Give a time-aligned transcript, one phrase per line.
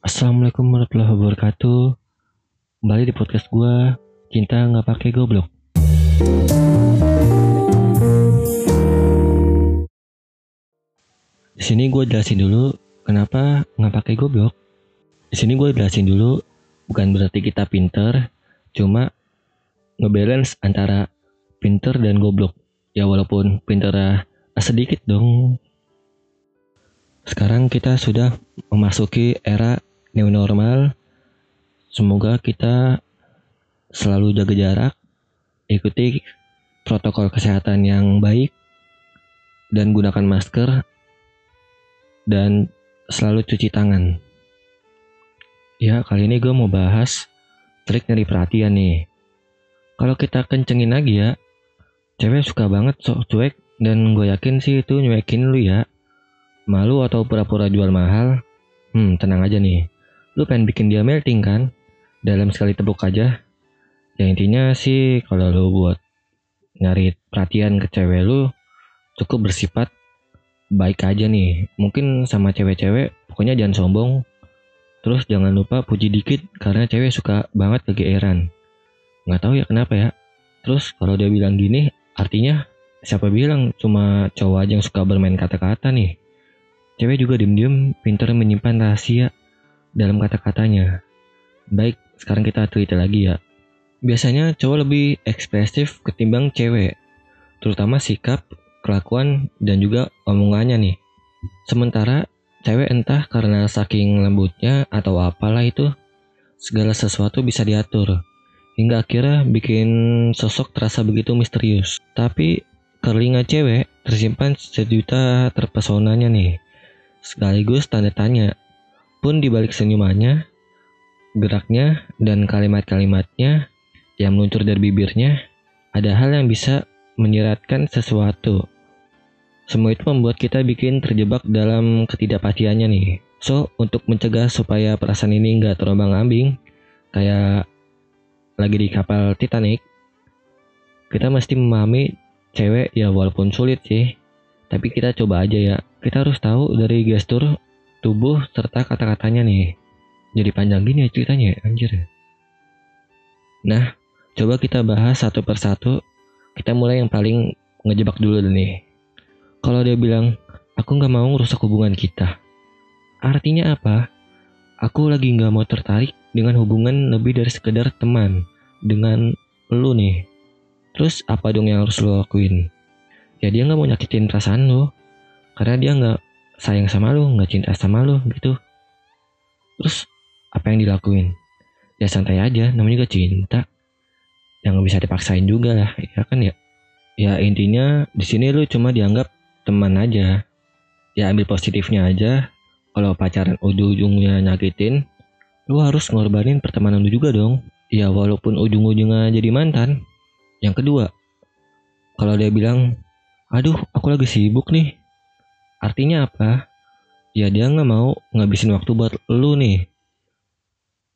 [0.00, 1.92] Assalamualaikum warahmatullahi wabarakatuh.
[2.80, 4.00] Kembali di podcast gue,
[4.32, 5.44] cinta nggak pakai goblok.
[11.52, 12.72] Di sini gue jelasin dulu
[13.04, 14.56] kenapa nggak pakai goblok.
[15.28, 16.40] Di sini gue jelasin dulu
[16.88, 18.32] bukan berarti kita pinter,
[18.72, 19.12] cuma
[20.00, 21.12] ngebalance antara
[21.60, 22.56] pinter dan goblok.
[22.96, 24.24] Ya walaupun pinter
[24.56, 25.60] sedikit dong.
[27.28, 28.32] Sekarang kita sudah
[28.72, 29.76] memasuki era
[30.14, 30.94] new normal.
[31.90, 33.02] Semoga kita
[33.90, 34.94] selalu jaga jarak,
[35.66, 36.22] ikuti
[36.86, 38.54] protokol kesehatan yang baik,
[39.74, 40.86] dan gunakan masker,
[42.30, 42.70] dan
[43.10, 44.22] selalu cuci tangan.
[45.82, 47.26] Ya, kali ini gue mau bahas
[47.90, 49.10] trik nyari perhatian nih.
[49.98, 51.34] Kalau kita kencengin lagi ya,
[52.22, 55.90] cewek suka banget sok cuek dan gue yakin sih itu nyuekin lu ya.
[56.70, 58.46] Malu atau pura-pura jual mahal?
[58.94, 59.89] Hmm, tenang aja nih.
[60.40, 61.68] Lu pengen bikin dia melting kan?
[62.24, 63.44] Dalam sekali tepuk aja.
[64.16, 66.00] Ya intinya sih kalau lu buat
[66.80, 68.48] nyari perhatian ke cewek lu
[69.20, 69.92] cukup bersifat
[70.72, 71.68] baik aja nih.
[71.76, 74.24] Mungkin sama cewek-cewek pokoknya jangan sombong.
[75.04, 78.48] Terus jangan lupa puji dikit karena cewek suka banget kegeeran.
[79.28, 80.08] Nggak tahu ya kenapa ya.
[80.64, 82.64] Terus kalau dia bilang gini, artinya
[83.04, 86.16] siapa bilang cuma cowok aja yang suka bermain kata-kata nih.
[86.96, 89.36] Cewek juga diem-diem pintar menyimpan rahasia
[89.96, 91.02] dalam kata-katanya.
[91.70, 93.36] Baik, sekarang kita cerita lagi ya.
[94.00, 96.96] Biasanya cowok lebih ekspresif ketimbang cewek,
[97.60, 98.42] terutama sikap,
[98.80, 100.96] kelakuan, dan juga omongannya nih.
[101.68, 102.24] Sementara
[102.64, 105.92] cewek entah karena saking lembutnya atau apalah itu,
[106.56, 108.24] segala sesuatu bisa diatur.
[108.80, 109.88] Hingga akhirnya bikin
[110.32, 112.00] sosok terasa begitu misterius.
[112.16, 112.64] Tapi
[113.04, 116.56] kerlinga cewek tersimpan sejuta terpesonanya nih
[117.20, 118.56] sekaligus tanda tanya.
[119.20, 120.48] Pun dibalik senyumannya,
[121.36, 123.68] geraknya, dan kalimat-kalimatnya
[124.16, 125.44] yang meluncur dari bibirnya,
[125.92, 126.88] ada hal yang bisa
[127.20, 128.64] menyeratkan sesuatu.
[129.68, 133.08] Semua itu membuat kita bikin terjebak dalam ketidakpastiannya nih.
[133.40, 136.56] So, untuk mencegah supaya perasaan ini nggak terombang ambing,
[137.12, 137.68] kayak
[138.56, 139.80] lagi di kapal Titanic,
[141.12, 142.16] kita mesti memahami
[142.56, 144.16] cewek ya walaupun sulit sih,
[144.70, 147.58] tapi kita coba aja ya kita harus tahu dari gestur
[148.00, 149.76] tubuh serta kata-katanya nih.
[150.36, 152.08] Jadi panjang gini ya ceritanya, anjir.
[153.66, 153.92] Nah,
[154.34, 156.00] coba kita bahas satu persatu.
[156.56, 157.52] Kita mulai yang paling
[157.84, 158.84] ngejebak dulu nih.
[159.60, 160.36] Kalau dia bilang,
[160.76, 162.40] aku nggak mau ngerusak hubungan kita.
[163.20, 164.08] Artinya apa?
[164.80, 168.48] Aku lagi nggak mau tertarik dengan hubungan lebih dari sekedar teman
[168.80, 169.36] dengan
[169.68, 170.24] lu nih.
[170.96, 172.72] Terus apa dong yang harus lo lakuin?
[173.44, 174.96] Ya dia nggak mau nyakitin perasaan lo
[175.56, 176.18] karena dia nggak
[176.60, 178.52] sayang sama lu nggak cinta sama lu gitu.
[179.80, 180.04] Terus
[180.52, 181.32] apa yang dilakuin?
[181.96, 183.60] Ya santai aja namanya juga cinta.
[184.60, 186.52] Yang nggak bisa dipaksain juga lah ya kan ya.
[187.16, 189.32] Ya intinya di sini lu cuma dianggap
[189.64, 190.44] teman aja.
[191.16, 192.52] Ya ambil positifnya aja.
[192.92, 195.08] Kalau pacaran ujung-ujungnya nyakitin
[195.70, 197.64] lu harus ngorbanin pertemanan lu juga dong.
[197.88, 200.04] Ya walaupun ujung-ujungnya jadi mantan.
[200.60, 201.04] Yang kedua
[202.20, 203.00] kalau dia bilang
[203.48, 204.99] aduh aku lagi sibuk nih
[205.80, 206.68] Artinya apa?
[207.32, 209.88] Ya dia nggak mau ngabisin waktu buat lu nih.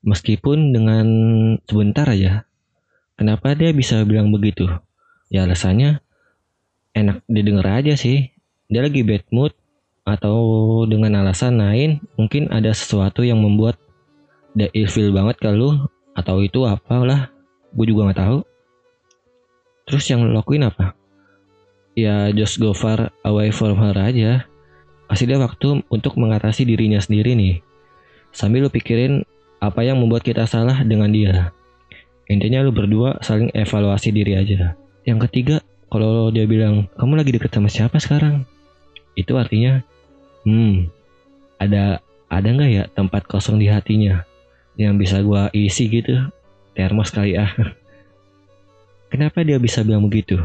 [0.05, 1.07] Meskipun dengan
[1.69, 2.49] sebentar aja.
[3.15, 4.67] Kenapa dia bisa bilang begitu?
[5.29, 6.01] Ya alasannya
[6.97, 8.33] enak didengar aja sih.
[8.67, 9.53] Dia lagi bad mood
[10.05, 10.37] atau
[10.85, 13.81] dengan alasan lain mungkin ada sesuatu yang membuat
[14.53, 17.33] dia ilfil banget ke lu atau itu apalah
[17.73, 18.39] gue juga nggak tahu
[19.89, 20.93] terus yang lo lakuin apa
[21.97, 24.45] ya just go far away from her aja
[25.05, 27.61] Kasih dia waktu untuk mengatasi dirinya sendiri nih.
[28.33, 29.23] Sambil lu pikirin
[29.61, 31.53] apa yang membuat kita salah dengan dia.
[32.27, 34.75] Intinya lu berdua saling evaluasi diri aja.
[35.05, 35.57] Yang ketiga,
[35.93, 38.49] kalau dia bilang, kamu lagi deket sama siapa sekarang?
[39.13, 39.85] Itu artinya,
[40.49, 40.89] hmm,
[41.61, 42.01] ada
[42.33, 44.25] ada nggak ya tempat kosong di hatinya
[44.81, 46.33] yang bisa gua isi gitu?
[46.73, 47.53] Termos kali ah.
[49.13, 50.41] Kenapa dia bisa bilang begitu?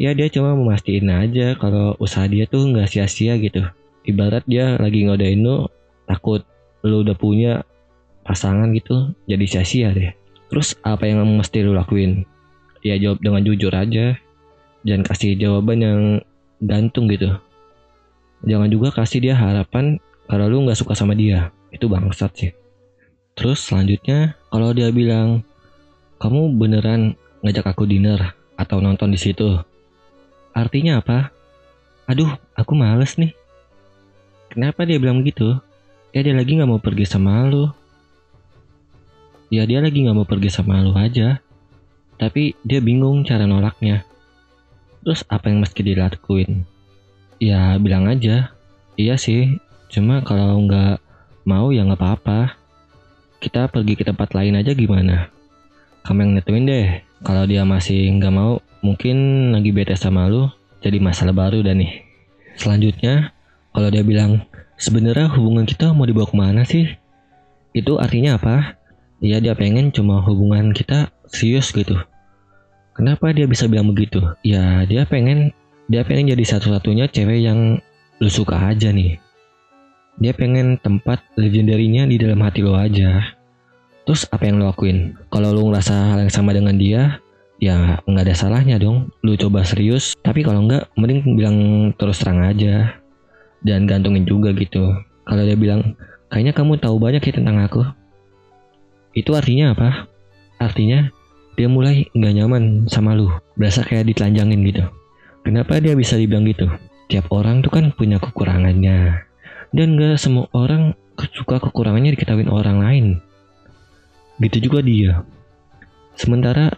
[0.00, 3.68] Ya dia cuma memastiin aja kalau usaha dia tuh nggak sia-sia gitu
[4.04, 5.68] ibarat dia lagi ngodain lu
[6.08, 6.42] takut
[6.80, 7.62] lu udah punya
[8.24, 10.12] pasangan gitu jadi sia-sia deh.
[10.50, 12.26] Terus apa yang mesti lu lakuin?
[12.82, 14.16] Ya jawab dengan jujur aja.
[14.82, 16.00] Jangan kasih jawaban yang
[16.64, 17.36] gantung gitu.
[18.42, 21.52] Jangan juga kasih dia harapan kalau lu nggak suka sama dia.
[21.70, 22.52] Itu bangsat sih.
[23.36, 25.44] Terus selanjutnya kalau dia bilang
[26.18, 29.60] kamu beneran ngajak aku dinner atau nonton di situ?
[30.50, 31.30] Artinya apa?
[32.10, 33.32] Aduh aku males nih
[34.50, 35.56] Kenapa dia bilang begitu?
[36.10, 37.70] ya dia lagi nggak mau pergi sama lu.
[39.50, 41.38] Ya dia lagi nggak mau pergi sama lu aja.
[42.18, 44.04] Tapi dia bingung cara nolaknya.
[45.00, 46.66] Terus apa yang mesti dilakuin
[47.40, 48.52] ya bilang aja.
[48.98, 49.56] Iya sih.
[49.90, 51.00] Cuma kalau nggak
[51.46, 52.58] mau ya nggak apa-apa.
[53.40, 55.32] Kita pergi ke tempat lain aja gimana?
[56.04, 56.88] Kamu yang nentuin deh.
[57.24, 60.48] Kalau dia masih nggak mau mungkin lagi bete sama lu
[60.80, 62.04] jadi masalah baru dan nih.
[62.60, 63.32] Selanjutnya
[63.70, 64.42] kalau dia bilang
[64.74, 66.90] sebenarnya hubungan kita mau dibawa ke mana sih?
[67.70, 68.74] Itu artinya apa?
[69.22, 71.94] Ya dia pengen cuma hubungan kita serius gitu.
[72.98, 74.18] Kenapa dia bisa bilang begitu?
[74.42, 75.54] Ya dia pengen
[75.86, 77.78] dia pengen jadi satu-satunya cewek yang
[78.18, 79.22] lu suka aja nih.
[80.18, 83.22] Dia pengen tempat legendarinya di dalam hati lo aja.
[84.04, 85.14] Terus apa yang lo lakuin?
[85.30, 87.22] Kalau lo ngerasa hal yang sama dengan dia
[87.62, 89.14] ya nggak ada salahnya dong.
[89.22, 90.18] Lu coba serius.
[90.26, 91.56] Tapi kalau nggak mending bilang
[91.94, 92.99] terus terang aja
[93.64, 94.94] dan gantungin juga gitu.
[95.24, 95.94] Kalau dia bilang
[96.32, 97.82] kayaknya kamu tahu banyak ya tentang aku.
[99.12, 100.08] Itu artinya apa?
[100.60, 101.10] Artinya
[101.58, 103.28] dia mulai nggak nyaman sama lu.
[103.58, 104.84] Berasa kayak ditelanjangin gitu.
[105.44, 106.68] Kenapa dia bisa dibilang gitu?
[107.10, 109.26] Tiap orang tuh kan punya kekurangannya.
[109.70, 113.06] Dan gak semua orang suka kekurangannya diketahui orang lain.
[114.42, 115.22] Gitu juga dia.
[116.18, 116.74] Sementara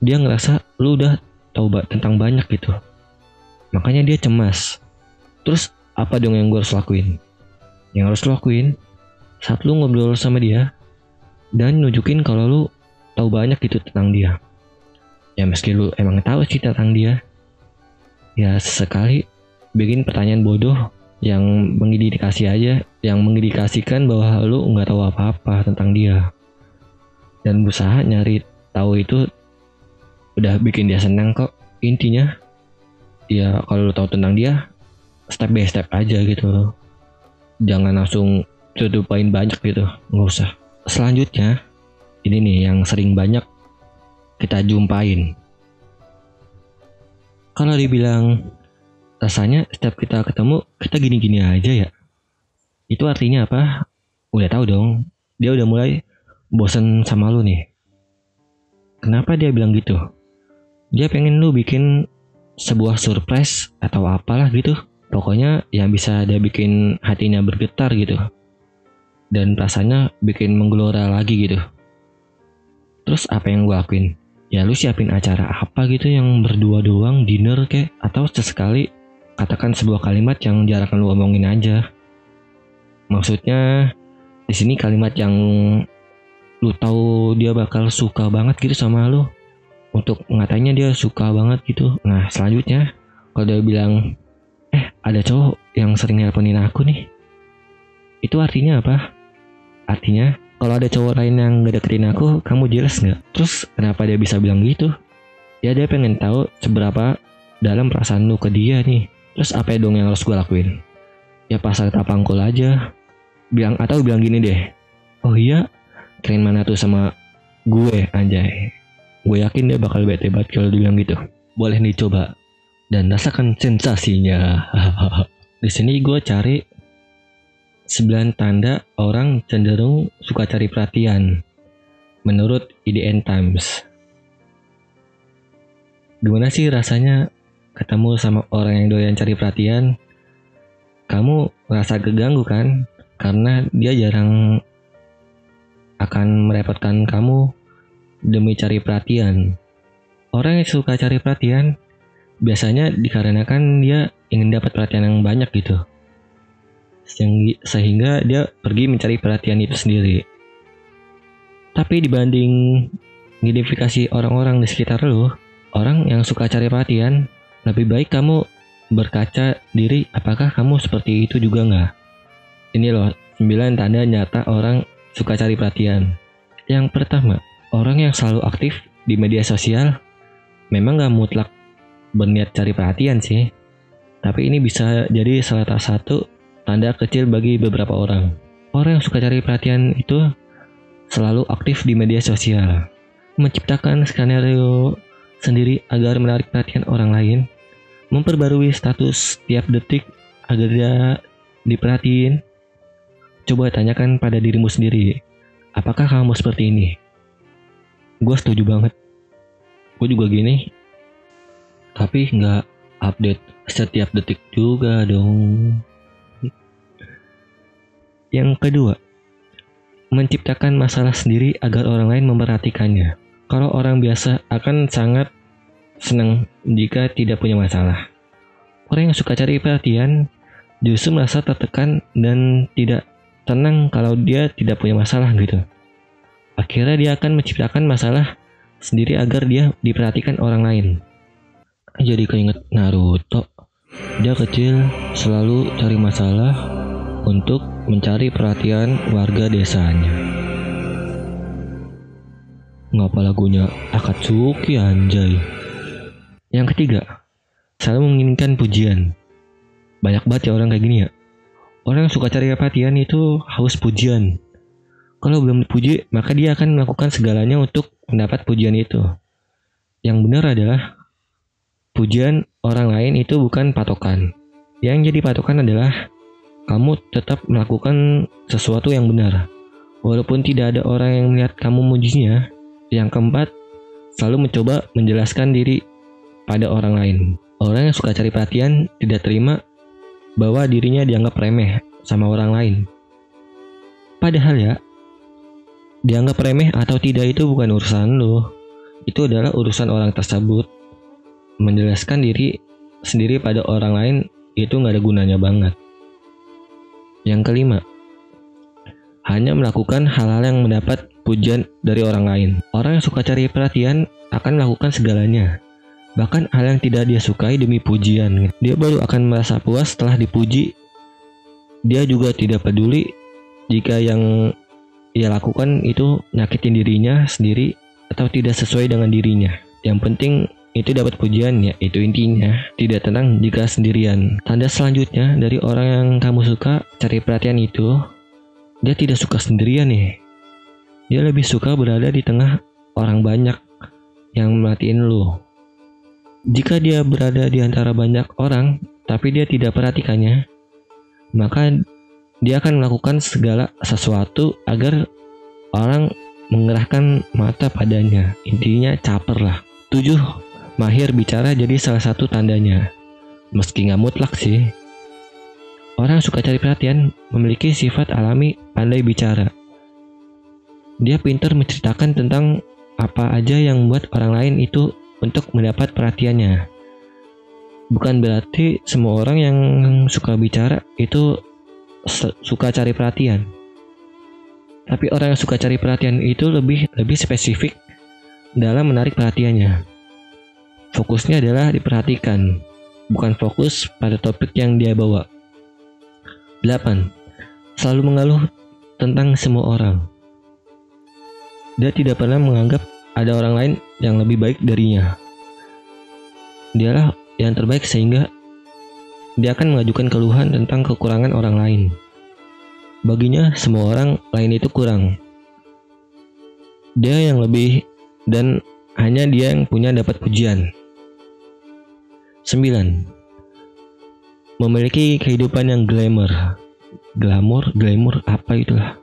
[0.00, 1.20] dia ngerasa lu udah
[1.52, 2.72] tahu tentang banyak gitu.
[3.70, 4.82] Makanya dia cemas.
[5.46, 7.18] Terus apa dong yang gue harus lakuin?
[7.90, 8.78] Yang harus lo lakuin
[9.42, 10.70] saat lu ngobrol sama dia
[11.50, 12.60] dan nunjukin kalau lu
[13.18, 14.38] tahu banyak gitu tentang dia.
[15.34, 17.18] Ya meski lu emang tahu sih tentang dia
[18.38, 19.26] ya sesekali
[19.74, 20.76] bikin pertanyaan bodoh
[21.20, 21.42] yang
[21.76, 26.30] mengindikasi aja yang mengindikasikan bahwa lu nggak tahu apa-apa tentang dia.
[27.42, 29.26] Dan berusaha nyari tahu itu
[30.38, 31.50] udah bikin dia senang kok.
[31.82, 32.38] Intinya
[33.26, 34.69] ya kalau lo tahu tentang dia
[35.30, 36.74] step by step aja gitu.
[37.62, 38.44] Jangan langsung
[38.74, 39.86] tutupain banyak gitu.
[40.10, 40.50] Nggak usah.
[40.84, 41.62] Selanjutnya
[42.26, 43.42] ini nih yang sering banyak
[44.42, 45.32] kita jumpain.
[47.54, 48.52] Kalau dibilang
[49.20, 51.88] rasanya setiap kita ketemu kita gini-gini aja ya.
[52.88, 53.86] Itu artinya apa?
[54.32, 54.88] Udah tahu dong
[55.40, 56.04] dia udah mulai
[56.52, 57.68] bosen sama lu nih.
[59.00, 59.96] Kenapa dia bilang gitu?
[60.92, 62.04] Dia pengen lu bikin
[62.60, 64.76] sebuah surprise atau apalah gitu
[65.10, 68.16] pokoknya yang bisa dia bikin hatinya bergetar gitu.
[69.30, 71.58] Dan rasanya bikin menggelora lagi gitu.
[73.06, 74.06] Terus apa yang gue lakuin
[74.50, 77.94] ya lu siapin acara apa gitu yang berdua doang dinner kek?
[78.02, 78.90] Atau sesekali
[79.38, 81.90] katakan sebuah kalimat yang jarang lu omongin aja.
[83.10, 83.90] Maksudnya
[84.46, 85.34] di sini kalimat yang
[86.60, 89.26] lu tahu dia bakal suka banget gitu sama lu.
[89.90, 91.98] Untuk ngatanya dia suka banget gitu.
[92.06, 92.94] Nah selanjutnya
[93.34, 94.14] kalau dia bilang
[95.00, 97.08] ada cowok yang sering nelponin aku nih.
[98.20, 99.12] Itu artinya apa?
[99.88, 103.20] Artinya kalau ada cowok lain yang gak deketin aku kamu jelas nggak?
[103.32, 104.92] Terus kenapa dia bisa bilang gitu?
[105.64, 107.16] Ya dia pengen tahu seberapa
[107.64, 109.08] dalam perasaan lu ke dia nih.
[109.36, 110.84] Terus apa dong yang harus gue lakuin?
[111.48, 112.92] Ya pasal tapangkul aja.
[113.48, 114.60] Bilang atau bilang gini deh.
[115.24, 115.68] Oh iya
[116.20, 117.16] keren mana tuh sama
[117.64, 118.72] gue anjay?
[119.24, 121.16] Gue yakin dia bakal bete banget kalau dibilang gitu.
[121.56, 122.36] Boleh nih coba
[122.90, 124.66] dan rasakan sensasinya.
[125.62, 126.58] Di sini gue cari
[127.86, 131.42] 9 tanda orang cenderung suka cari perhatian
[132.26, 133.86] menurut IDN Times.
[136.20, 137.32] Gimana sih rasanya
[137.72, 139.96] ketemu sama orang yang doyan cari perhatian?
[141.08, 142.86] Kamu merasa keganggu kan?
[143.16, 144.62] Karena dia jarang
[146.00, 147.52] akan merepotkan kamu
[148.24, 149.56] demi cari perhatian.
[150.30, 151.76] Orang yang suka cari perhatian
[152.40, 155.84] biasanya dikarenakan dia ingin dapat perhatian yang banyak gitu.
[157.64, 160.24] Sehingga dia pergi mencari perhatian itu sendiri.
[161.76, 162.52] Tapi dibanding
[163.44, 165.36] identifikasi orang-orang di sekitar lo,
[165.76, 167.28] orang yang suka cari perhatian,
[167.68, 168.42] lebih baik kamu
[168.90, 171.90] berkaca diri apakah kamu seperti itu juga nggak?
[172.74, 174.82] Ini loh, 9 tanda nyata orang
[175.14, 176.14] suka cari perhatian.
[176.70, 177.42] Yang pertama,
[177.74, 179.98] orang yang selalu aktif di media sosial
[180.70, 181.50] memang gak mutlak
[182.16, 183.50] berniat cari perhatian sih.
[184.20, 186.28] Tapi ini bisa jadi salah satu
[186.68, 188.36] tanda kecil bagi beberapa orang.
[188.76, 190.28] Orang yang suka cari perhatian itu
[191.08, 192.86] selalu aktif di media sosial.
[193.40, 194.94] Menciptakan skenario
[195.40, 197.38] sendiri agar menarik perhatian orang lain.
[198.12, 200.04] Memperbarui status tiap detik
[200.50, 200.94] agar dia
[201.64, 202.42] diperhatiin.
[203.48, 205.22] Coba tanyakan pada dirimu sendiri,
[205.74, 206.88] apakah kamu seperti ini?
[208.20, 208.92] gue setuju banget
[209.96, 210.68] gue juga gini
[212.00, 212.64] tapi nggak
[213.04, 215.76] update setiap detik juga dong
[218.30, 218.94] Yang kedua,
[220.14, 223.18] menciptakan masalah sendiri agar orang lain memperhatikannya.
[223.50, 225.34] Kalau orang biasa akan sangat
[225.98, 228.06] senang jika tidak punya masalah.
[228.86, 230.30] Orang yang suka cari perhatian
[230.78, 233.02] justru merasa tertekan dan tidak
[233.50, 235.66] tenang kalau dia tidak punya masalah gitu.
[236.54, 238.38] Akhirnya dia akan menciptakan masalah
[238.78, 240.86] sendiri agar dia diperhatikan orang lain.
[241.98, 243.50] Jadi keinget Naruto.
[244.22, 244.86] Dia kecil
[245.18, 246.54] selalu cari masalah
[247.26, 247.58] untuk
[247.90, 250.14] mencari perhatian warga desanya.
[252.94, 255.34] Ngapa lagunya Akatsuki anjay?
[256.54, 257.26] Yang ketiga,
[257.82, 259.18] selalu menginginkan pujian.
[259.98, 261.08] Banyak banget ya orang kayak gini ya.
[261.82, 264.38] Orang yang suka cari perhatian itu haus pujian.
[265.18, 269.00] Kalau belum dipuji, maka dia akan melakukan segalanya untuk mendapat pujian itu.
[270.00, 270.99] Yang benar adalah
[272.00, 274.32] pujian orang lain itu bukan patokan.
[274.80, 276.08] Yang jadi patokan adalah
[276.64, 279.52] kamu tetap melakukan sesuatu yang benar.
[280.00, 282.48] Walaupun tidak ada orang yang melihat kamu mujinya,
[282.88, 283.52] yang keempat,
[284.16, 285.84] selalu mencoba menjelaskan diri
[286.48, 287.18] pada orang lain.
[287.60, 289.60] Orang yang suka cari perhatian tidak terima
[290.40, 292.74] bahwa dirinya dianggap remeh sama orang lain.
[294.16, 294.74] Padahal ya,
[296.00, 298.56] dianggap remeh atau tidak itu bukan urusan lo.
[299.04, 300.79] Itu adalah urusan orang tersebut.
[301.60, 302.56] Menjelaskan diri
[303.04, 304.16] sendiri pada orang lain
[304.56, 305.76] itu nggak ada gunanya banget.
[307.28, 307.78] Yang kelima,
[309.28, 312.50] hanya melakukan hal-hal yang mendapat pujian dari orang lain.
[312.72, 315.60] Orang yang suka cari perhatian akan melakukan segalanya.
[316.18, 318.50] Bahkan hal yang tidak dia sukai demi pujian.
[318.58, 320.74] Dia baru akan merasa puas setelah dipuji.
[321.86, 323.12] Dia juga tidak peduli
[323.70, 324.52] jika yang
[325.14, 327.78] ia lakukan itu nyakitin dirinya sendiri
[328.10, 329.54] atau tidak sesuai dengan dirinya.
[329.86, 330.32] Yang penting
[330.76, 331.74] itu dapat pujian ya.
[331.82, 332.54] Itu intinya.
[332.78, 334.38] Tidak tenang jika sendirian.
[334.46, 337.98] Tanda selanjutnya dari orang yang kamu suka cari perhatian itu.
[338.80, 340.30] Dia tidak suka sendirian nih
[341.10, 342.62] dia lebih suka berada di tengah
[342.94, 343.58] orang banyak
[344.38, 345.42] yang melatihin lu.
[346.46, 348.78] Jika dia berada di antara banyak orang
[349.10, 350.46] tapi dia tidak perhatikannya
[351.34, 351.82] maka
[352.38, 355.10] dia akan melakukan segala sesuatu agar
[355.74, 356.14] orang
[356.54, 358.38] mengerahkan mata padanya.
[358.46, 359.58] Intinya caper lah
[359.90, 360.16] tujuh
[360.80, 362.88] Mahir bicara jadi salah satu tandanya.
[363.52, 364.72] Meski nggak mutlak sih.
[366.00, 369.52] Orang suka cari perhatian memiliki sifat alami pandai bicara.
[370.96, 372.64] Dia pintar menceritakan tentang
[372.96, 376.64] apa aja yang membuat orang lain itu untuk mendapat perhatiannya.
[377.92, 379.56] Bukan berarti semua orang yang
[380.08, 381.36] suka bicara itu
[382.40, 383.44] suka cari perhatian.
[384.88, 387.76] Tapi orang yang suka cari perhatian itu lebih lebih spesifik
[388.56, 389.89] dalam menarik perhatiannya.
[390.90, 392.58] Fokusnya adalah diperhatikan,
[393.10, 395.26] bukan fokus pada topik yang dia bawa.
[396.66, 397.10] 8.
[397.78, 398.42] Selalu mengeluh
[399.00, 400.04] tentang semua orang.
[401.80, 402.84] Dia tidak pernah menganggap
[403.16, 405.16] ada orang lain yang lebih baik darinya.
[406.76, 408.28] Dialah yang terbaik sehingga
[409.40, 411.82] dia akan mengajukan keluhan tentang kekurangan orang lain.
[413.00, 415.16] Baginya semua orang lain itu kurang.
[416.98, 417.86] Dia yang lebih
[418.28, 418.60] dan
[419.00, 420.76] hanya dia yang punya dapat pujian.
[422.50, 423.06] 9.
[424.58, 426.58] Memiliki kehidupan yang glamour.
[427.14, 428.98] Glamour, glamour apa itulah?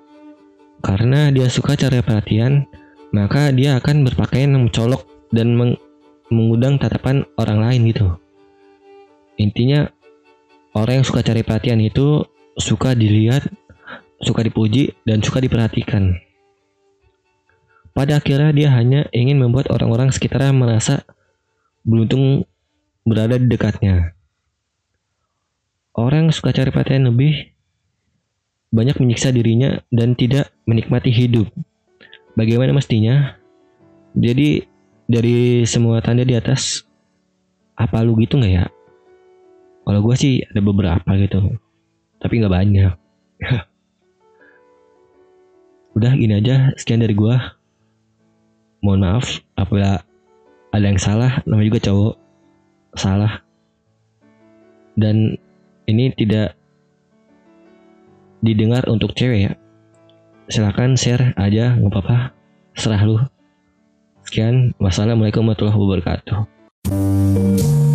[0.84, 2.68] Karena dia suka cari perhatian,
[3.16, 5.80] maka dia akan berpakaian yang mencolok dan meng
[6.28, 8.20] mengundang tatapan orang lain gitu.
[9.40, 9.88] Intinya
[10.76, 12.28] orang yang suka cari perhatian itu
[12.60, 13.48] suka dilihat,
[14.28, 16.20] suka dipuji, dan suka diperhatikan.
[17.96, 21.08] Pada akhirnya dia hanya ingin membuat orang-orang sekitarnya merasa
[21.88, 22.44] beruntung
[23.08, 24.12] berada di dekatnya.
[25.96, 27.56] Orang yang suka cari perhatian lebih
[28.68, 31.48] banyak menyiksa dirinya dan tidak menikmati hidup.
[32.36, 33.40] Bagaimana mestinya?
[34.12, 34.62] Jadi
[35.08, 36.84] dari semua tanda di atas,
[37.80, 38.68] apa lu gitu nggak ya?
[39.88, 41.56] Kalau gue sih ada beberapa gitu,
[42.20, 42.94] tapi nggak banyak.
[45.98, 47.36] Udah gini aja, sekian dari gue.
[48.84, 49.98] Mohon maaf apabila
[50.70, 52.27] ada yang salah, namanya juga cowok
[52.94, 53.42] salah.
[54.98, 55.38] Dan
[55.88, 56.58] ini tidak
[58.44, 59.54] didengar untuk cewek ya.
[60.48, 62.18] Silahkan share aja nggak apa-apa.
[62.78, 63.18] Serah lu.
[64.24, 64.76] Sekian.
[64.80, 67.87] Wassalamualaikum warahmatullahi wabarakatuh